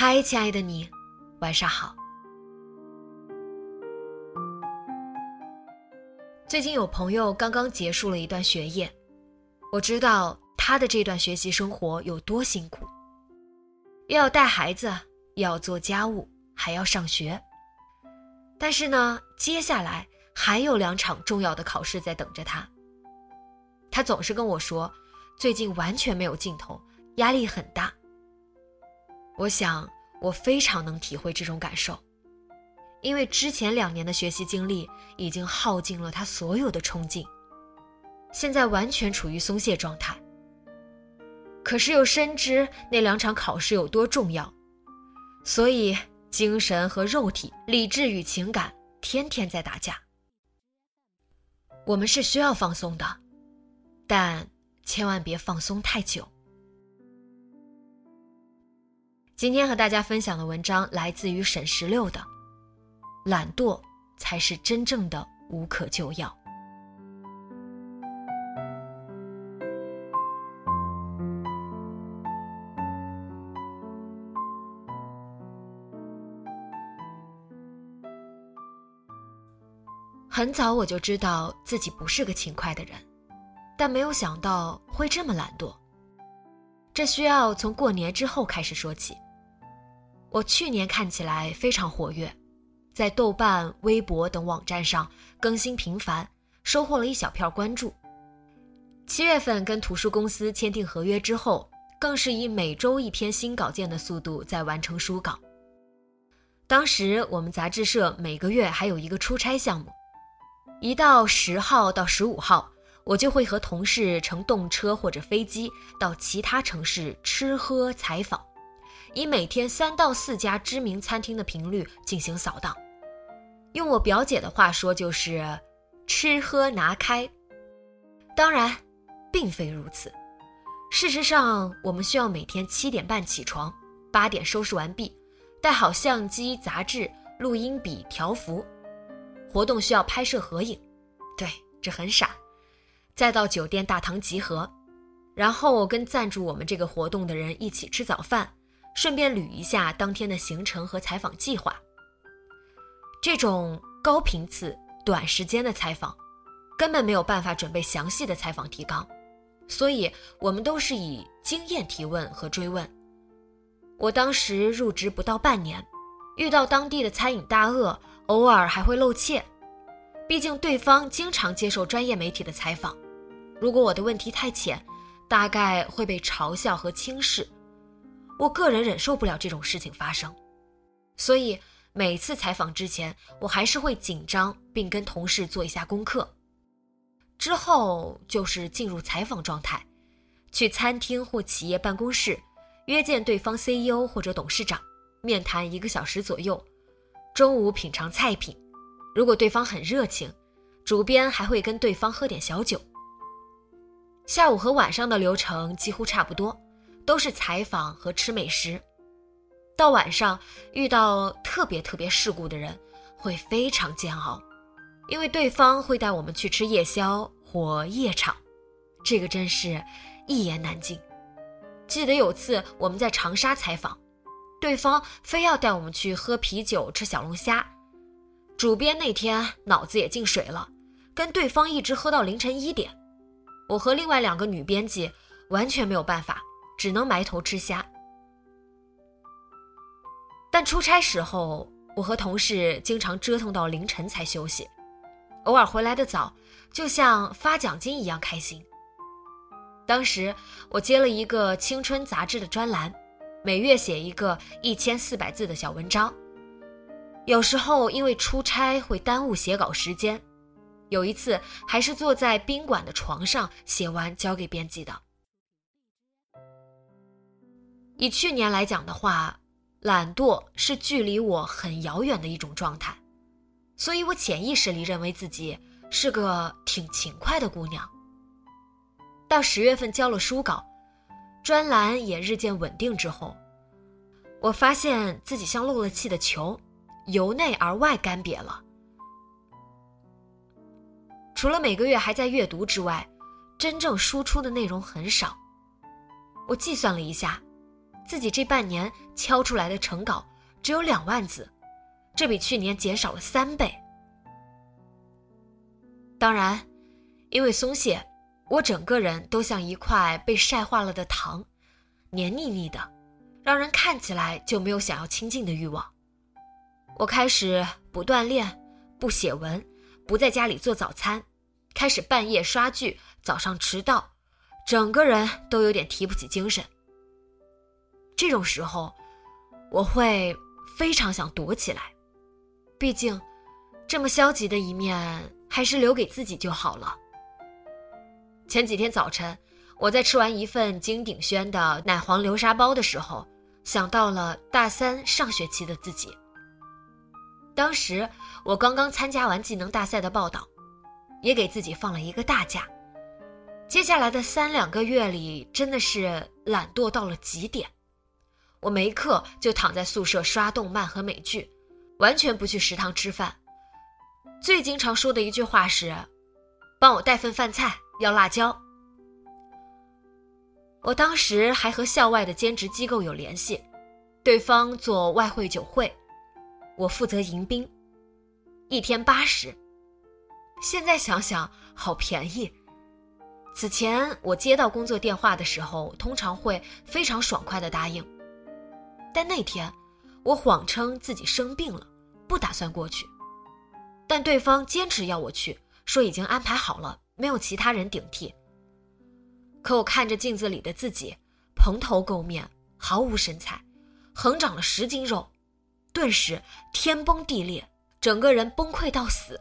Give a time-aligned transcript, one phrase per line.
[0.00, 0.88] 嗨，亲爱的你，
[1.40, 1.92] 晚上好。
[6.46, 8.88] 最近有朋友刚刚结束了一段学业，
[9.72, 12.86] 我知道他的这段学习生活有多辛苦，
[14.06, 14.88] 又要带孩子，
[15.34, 17.36] 又要做家务，还要上学。
[18.56, 22.64] 但是呢，接下来还有两场重要的考试在等着他。
[23.90, 24.88] 他总是跟我说，
[25.36, 26.80] 最近完全没有劲头，
[27.16, 27.92] 压力很大。
[29.38, 29.88] 我想，
[30.20, 31.96] 我非常能体会这种感受，
[33.02, 37.24] 因为之前两年的学习经历已经耗尽了他所有的冲劲，
[38.32, 40.20] 现在完全处于松懈状态。
[41.62, 44.52] 可是又深知那两场考试有多重要，
[45.44, 45.96] 所以
[46.30, 49.96] 精神和肉体、理智与情感天天在打架。
[51.86, 53.06] 我们是需要放松的，
[54.08, 54.44] 但
[54.84, 56.26] 千万别放松太久。
[59.38, 62.18] 今天和大家分享的文章来自于沈十六的
[63.24, 63.80] 《懒惰
[64.16, 66.26] 才是真正的无可救药》。
[80.28, 82.96] 很早我就知道自己不是个勤快的人，
[83.76, 85.72] 但没有想到会这么懒惰。
[86.92, 89.16] 这需要从过年之后开始说起。
[90.30, 92.30] 我去年看起来非常活跃，
[92.94, 96.28] 在豆瓣、微博等网站上更新频繁，
[96.62, 97.92] 收获了一小票关注。
[99.06, 105.38] 七月份跟图书公司签订合约之后，更是以每周一篇新稿件的速度在完成书稿。
[106.66, 109.86] 当时我们杂志社每个月还有一个出差项目，
[110.82, 112.70] 一到十号到十五号，
[113.04, 118.38] 我就会和同事乘动车或者飞机到其他城市吃喝采访。
[119.14, 122.76] 以每天三到四家知名餐厅的频率进行扫荡，
[123.72, 125.58] 用我表姐的话说就是
[126.06, 127.28] “吃喝拿开”。
[128.36, 128.74] 当然，
[129.32, 130.12] 并非如此。
[130.90, 133.72] 事实上，我们需要每天七点半起床，
[134.12, 135.14] 八点收拾完毕，
[135.60, 138.64] 带好相机、杂志、录音笔、条幅。
[139.52, 140.80] 活动需要拍摄合影，
[141.36, 141.48] 对，
[141.82, 142.30] 这很傻。
[143.14, 144.70] 再到酒店大堂集合，
[145.34, 148.48] 然后跟赞助我们这个活动的人一起吃早饭。
[149.00, 151.72] 顺便捋一下当天的行程和采访计划。
[153.22, 154.76] 这种高频次、
[155.06, 156.12] 短时间的采访，
[156.76, 159.06] 根本没有办法准备详细的采访提纲，
[159.68, 160.10] 所以
[160.40, 162.84] 我们都是以经验提问和追问。
[164.00, 165.80] 我当时入职不到半年，
[166.36, 169.40] 遇到当地的餐饮大鳄，偶尔还会露怯，
[170.28, 172.96] 毕竟对方经常接受专业媒体的采访，
[173.60, 174.84] 如果我的问题太浅，
[175.28, 177.48] 大概会被嘲笑和轻视。
[178.38, 180.32] 我个人忍受不了这种事情发生，
[181.16, 181.58] 所以
[181.92, 186.28] 每次采访之前，我还是会紧张，并跟同事做一下功课。
[187.36, 189.84] 之后就是进入采访状态，
[190.52, 192.38] 去餐厅或企业办公室，
[192.86, 194.80] 约见对方 CEO 或者董事长，
[195.20, 196.64] 面谈一个小时左右。
[197.34, 198.56] 中午品尝菜品，
[199.14, 200.32] 如果对方很热情，
[200.84, 202.80] 主编还会跟对方喝点小酒。
[204.26, 206.56] 下午和晚上的流程几乎差不多。
[207.08, 208.78] 都是采访和吃美食，
[209.78, 210.38] 到晚上
[210.74, 212.78] 遇到特别特别世故的人，
[213.16, 214.38] 会非常煎熬，
[215.08, 218.36] 因为对方会带我们去吃夜宵或夜场，
[219.02, 219.82] 这个真是
[220.26, 221.00] 一言难尽。
[221.86, 223.98] 记得有次我们在长沙采访，
[224.60, 227.66] 对方非要带我们去喝啤酒吃小龙虾，
[228.58, 230.68] 主编那天脑子也进水了，
[231.14, 232.90] 跟对方一直喝到凌晨一点，
[233.66, 235.10] 我和另外两个女编辑
[235.48, 236.42] 完全没有办法。
[236.78, 237.84] 只能埋头吃虾。
[240.50, 244.66] 但出差时候，我和同事经常折腾到凌晨才休息，
[245.44, 246.34] 偶尔回来的早，
[246.72, 248.64] 就像发奖金一样开心。
[249.86, 250.34] 当时
[250.68, 252.92] 我接了一个青春杂志的专栏，
[253.44, 256.12] 每月写一个一千四百字的小文章。
[257.26, 260.20] 有时候因为出差会耽误写稿时间，
[260.88, 264.94] 有一次还是坐在宾馆的床上写完交给编辑的。
[267.98, 269.36] 以去年来讲的话，
[269.80, 272.96] 懒惰是距离我很遥远的一种状态，
[273.76, 275.58] 所以我潜意识里认为自己
[275.90, 277.88] 是个挺勤快的姑娘。
[279.28, 280.64] 到十月份交了书稿，
[281.42, 283.36] 专栏也日渐稳定之后，
[284.40, 286.58] 我发现自己像漏了气的球，
[287.06, 288.62] 由内而外干瘪了。
[291.34, 293.04] 除了每个月还在阅读之外，
[293.58, 295.36] 真正输出的内容很少。
[296.48, 297.40] 我计算了一下，
[298.08, 300.26] 自己这半年敲出来的成稿
[300.62, 301.48] 只有两万字，
[302.16, 303.72] 这比去年减少了三倍。
[306.18, 306.58] 当然，
[307.30, 308.04] 因为松懈。
[308.50, 311.44] 我整个人都像一块被晒化了的糖，
[312.08, 312.80] 黏腻腻的，
[313.44, 315.84] 让人看起来就没有想要亲近的欲望。
[316.96, 317.62] 我开始
[317.92, 318.58] 不锻炼，
[318.98, 319.62] 不写文，
[320.06, 321.22] 不在家里做早餐，
[321.74, 324.12] 开始半夜刷剧，早上迟到，
[324.66, 326.64] 整个人都有点提不起精神。
[328.18, 328.92] 这种时候，
[329.70, 330.36] 我会
[330.76, 331.82] 非常想躲起来，
[332.76, 333.18] 毕竟，
[333.86, 336.96] 这么消极的一面还是留给自己就好了。
[338.48, 339.38] 前几天早晨，
[339.78, 343.24] 我在吃完一份金鼎轩的奶黄流沙包的时候，
[343.62, 346.12] 想到了大三上学期的自己。
[347.54, 348.08] 当时
[348.44, 350.44] 我刚刚参加完技能大赛的报道，
[351.22, 352.66] 也给自己放了一个大假。
[353.68, 357.68] 接下来的三两个月里，真的是懒惰到了极点。
[358.60, 361.50] 我没课就躺在宿舍刷动漫和美剧，
[361.98, 363.34] 完全不去食堂吃饭。
[364.42, 365.94] 最经常说的一句话是
[366.80, 368.56] ：“帮我带份饭菜。”要辣椒。
[370.82, 373.60] 我当时还和校外的兼职机构有联系，
[374.22, 375.92] 对方做外汇酒会，
[376.76, 377.68] 我负责迎宾，
[378.68, 379.52] 一天八十。
[380.62, 382.48] 现在想想好便宜。
[383.52, 388.06] 此前我接到工作电话的时候，通常会非常爽快的答应，
[389.18, 389.68] 但那天
[390.22, 391.84] 我谎称自己生病了，
[392.28, 393.04] 不打算过去，
[394.06, 397.00] 但对方坚持要我去，说已经安排好了。
[397.16, 398.32] 没有其他人顶替，
[399.60, 401.16] 可我看着镜子里的自己，
[401.56, 403.60] 蓬头垢面，毫无神采，
[404.14, 405.28] 横长了十斤肉，
[405.92, 406.40] 顿时
[406.72, 407.68] 天崩地裂，
[408.00, 409.36] 整个人崩溃到死。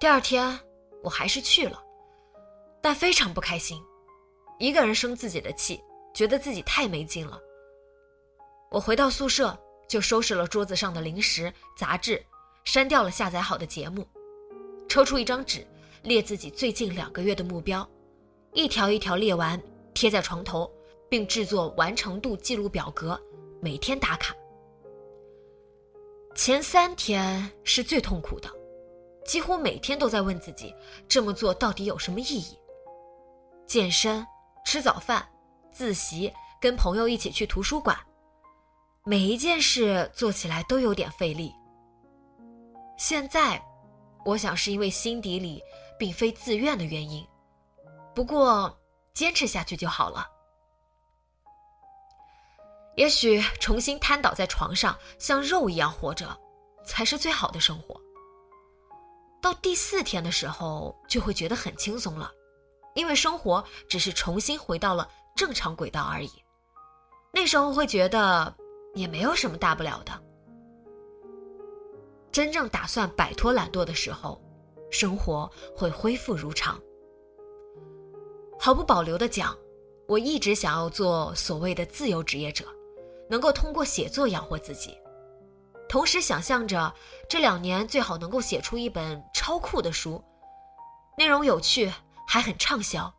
[0.00, 0.58] 第二天
[1.04, 1.80] 我还是去了，
[2.82, 3.80] 但非常不开心，
[4.58, 5.80] 一个人生自己的气，
[6.12, 7.40] 觉得自己太没劲了。
[8.70, 12.24] 我回到宿舍就收拾了桌子上的零食、杂志，
[12.64, 14.06] 删掉了下载好的节目，
[14.88, 15.66] 抽出一张纸。
[16.04, 17.86] 列自己最近两个月的目标，
[18.52, 19.60] 一条一条列完，
[19.94, 20.70] 贴在床头，
[21.08, 23.20] 并制作完成度记录表格，
[23.60, 24.32] 每天打卡。
[26.36, 28.48] 前三天是最痛苦的，
[29.26, 30.72] 几乎每天都在问自己
[31.08, 32.56] 这么做到底有什么意义。
[33.66, 34.24] 健身、
[34.64, 35.28] 吃早饭、
[35.72, 37.98] 自习、跟朋友一起去图书馆，
[39.08, 41.50] 每一件事做起来都有点费力。
[42.98, 43.58] 现在，
[44.26, 45.62] 我想是因为心底里。
[45.98, 47.26] 并非自愿的原因，
[48.14, 48.72] 不过
[49.14, 50.24] 坚持下去就好了。
[52.94, 56.38] 也许重新瘫倒在床上，像肉一样活着，
[56.84, 58.00] 才是最好的生活。
[59.42, 62.30] 到第四天的时候，就会觉得很轻松了，
[62.94, 66.30] 因为生活只是重新回到了正常轨道而已。
[67.32, 68.54] 那时候会觉得
[68.94, 70.12] 也没有什么大不了的。
[72.30, 74.40] 真正打算摆脱懒惰的时候。
[74.90, 76.80] 生活会恢复如常。
[78.58, 79.54] 毫不保留的讲，
[80.06, 82.64] 我一直想要做所谓的自由职业者，
[83.28, 84.96] 能够通过写作养活自己，
[85.88, 86.90] 同时想象着
[87.28, 90.24] 这两年最好能够写出一本超酷的书，
[91.16, 91.92] 内容有趣
[92.26, 93.12] 还很畅销，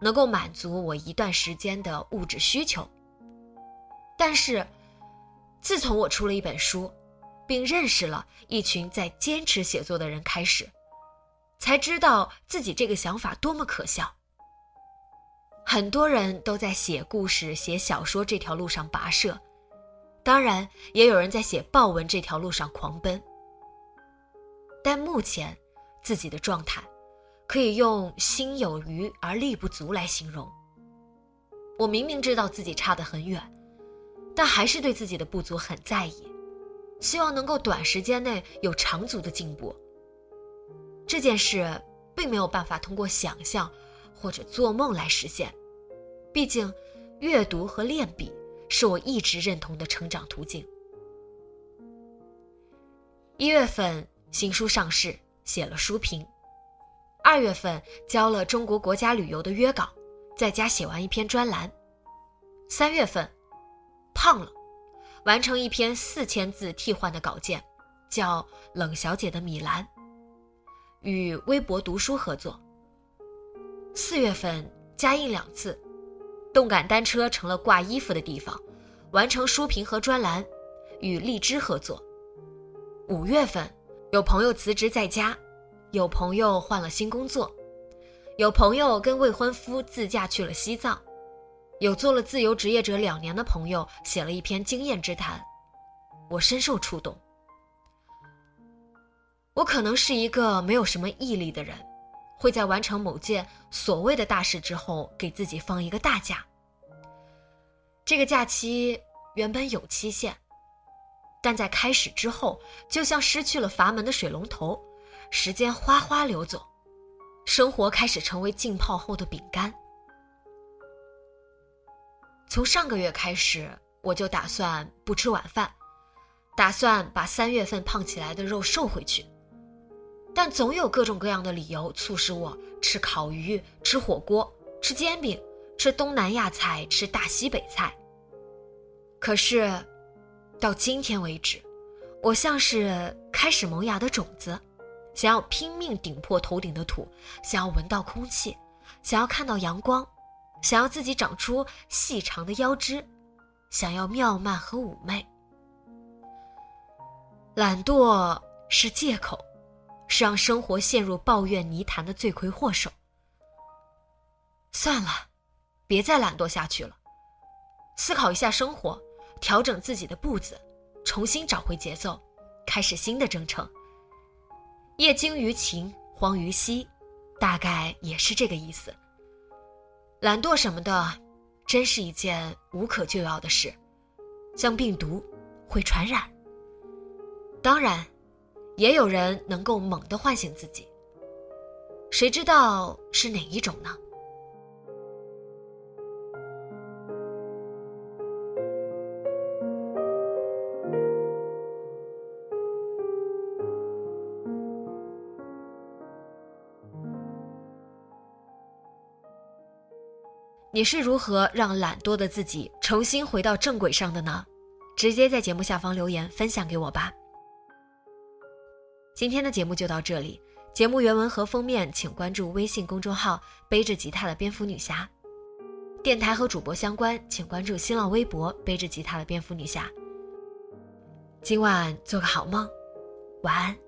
[0.00, 2.88] 能够满足我一段时间的物质需求。
[4.16, 4.64] 但是，
[5.66, 6.88] 自从我出了一本书，
[7.44, 10.64] 并认识了一群在坚持写作的人开始。
[11.58, 14.08] 才知道自己这个想法多么可笑。
[15.66, 19.36] 很多人都在写故事、写小说这条路上跋涉，
[20.22, 23.20] 当然也有人在写报文这条路上狂奔。
[24.84, 25.56] 但目前
[26.00, 26.80] 自己的状态，
[27.48, 30.48] 可以用心有余而力不足来形容。
[31.76, 33.42] 我明明知道自己差得很远，
[34.36, 36.22] 但还是对自己的不足很在意，
[37.00, 39.74] 希望能够短时间内有长足的进步。
[41.06, 41.80] 这件事
[42.14, 43.70] 并没有办法通过想象
[44.14, 45.52] 或者做梦来实现，
[46.34, 46.72] 毕竟
[47.20, 48.30] 阅读和练笔
[48.68, 50.66] 是我一直认同的成长途径。
[53.38, 56.22] 一月份新书上市，写了书评；
[57.24, 59.88] 二月份交了中国国家旅游的约稿。
[60.36, 61.72] 在家写完一篇专栏，
[62.68, 63.26] 三月份
[64.16, 64.50] 胖了，
[65.26, 67.62] 完成一篇四千字替换的稿件，
[68.08, 68.40] 叫
[68.72, 69.84] 《冷小姐的米兰》，
[71.02, 72.58] 与微博读书合作。
[73.94, 75.78] 四月份加印两次，
[76.52, 78.58] 动感单车成了挂衣服的地方，
[79.10, 80.42] 完成书评和专栏，
[81.00, 82.02] 与荔枝合作。
[83.08, 83.70] 五月份
[84.12, 85.36] 有朋友辞职在家，
[85.92, 87.54] 有朋友换了新工作。
[88.38, 91.00] 有朋友跟未婚夫自驾去了西藏，
[91.78, 95.38] 有做了自由职业者两年的朋友写了一篇经验之谈，
[96.30, 97.16] 我深受触动。
[99.52, 101.76] 我可能是一个没有什么毅力的人，
[102.38, 106.44] 会在完成某件所谓的大事之后给自己放一个大假。
[108.04, 108.98] 这个假期
[109.34, 110.34] 原本有期限，
[111.42, 114.80] 但在开始之后，就像失去了阀门的水龙头，
[115.30, 116.66] 时间哗哗流走。
[117.44, 119.72] 生活开始成为浸泡后的饼干。
[122.48, 123.68] 从上个月开始，
[124.02, 125.70] 我就打算不吃晚饭，
[126.56, 129.26] 打算把三月份胖起来的肉瘦回去。
[130.34, 135.42] 但总有各种各样的理由促使我吃烤鱼、吃火锅、吃煎饼、
[135.78, 137.96] 吃东南亚菜、吃大西北菜。
[139.18, 139.72] 可是，
[140.60, 141.60] 到今天为止，
[142.22, 144.58] 我像是开始萌芽的种子。
[145.14, 147.08] 想要拼命顶破头顶的土，
[147.42, 148.54] 想要闻到空气，
[149.02, 150.06] 想要看到阳光，
[150.62, 153.06] 想要自己长出细长的腰肢，
[153.70, 155.24] 想要妙曼和妩媚。
[157.54, 159.38] 懒惰是借口，
[160.08, 162.90] 是让生活陷入抱怨泥潭的罪魁祸首。
[164.72, 165.10] 算了，
[165.86, 166.94] 别再懒惰下去了，
[167.96, 169.00] 思考一下生活，
[169.40, 170.60] 调整自己的步子，
[171.04, 172.20] 重新找回节奏，
[172.66, 173.66] 开始新的征程。
[174.98, 176.86] 业精于勤，荒于嬉，
[177.40, 178.94] 大概也是这个意思。
[180.20, 181.06] 懒惰什么的，
[181.66, 183.72] 真是一件无可救药的事，
[184.56, 185.22] 像病毒，
[185.68, 186.22] 会传染。
[187.62, 188.04] 当然，
[188.76, 190.88] 也有人能够猛地唤醒自己，
[192.10, 193.90] 谁知道是哪一种呢？
[210.76, 214.44] 你是如何让懒惰的自己重新回到正轨上的呢？
[214.94, 217.10] 直接在节目下方留言分享给我吧。
[219.14, 220.38] 今天的节目就到这里，
[220.74, 223.40] 节目原文和封面请关注微信公众号
[223.70, 225.08] “背着吉他的蝙蝠女侠”，
[226.04, 229.90] 电台和主播相关请关注新浪微博“背着吉他的蝙蝠女侠”。
[231.40, 232.68] 今晚做个好梦，
[233.44, 233.85] 晚安。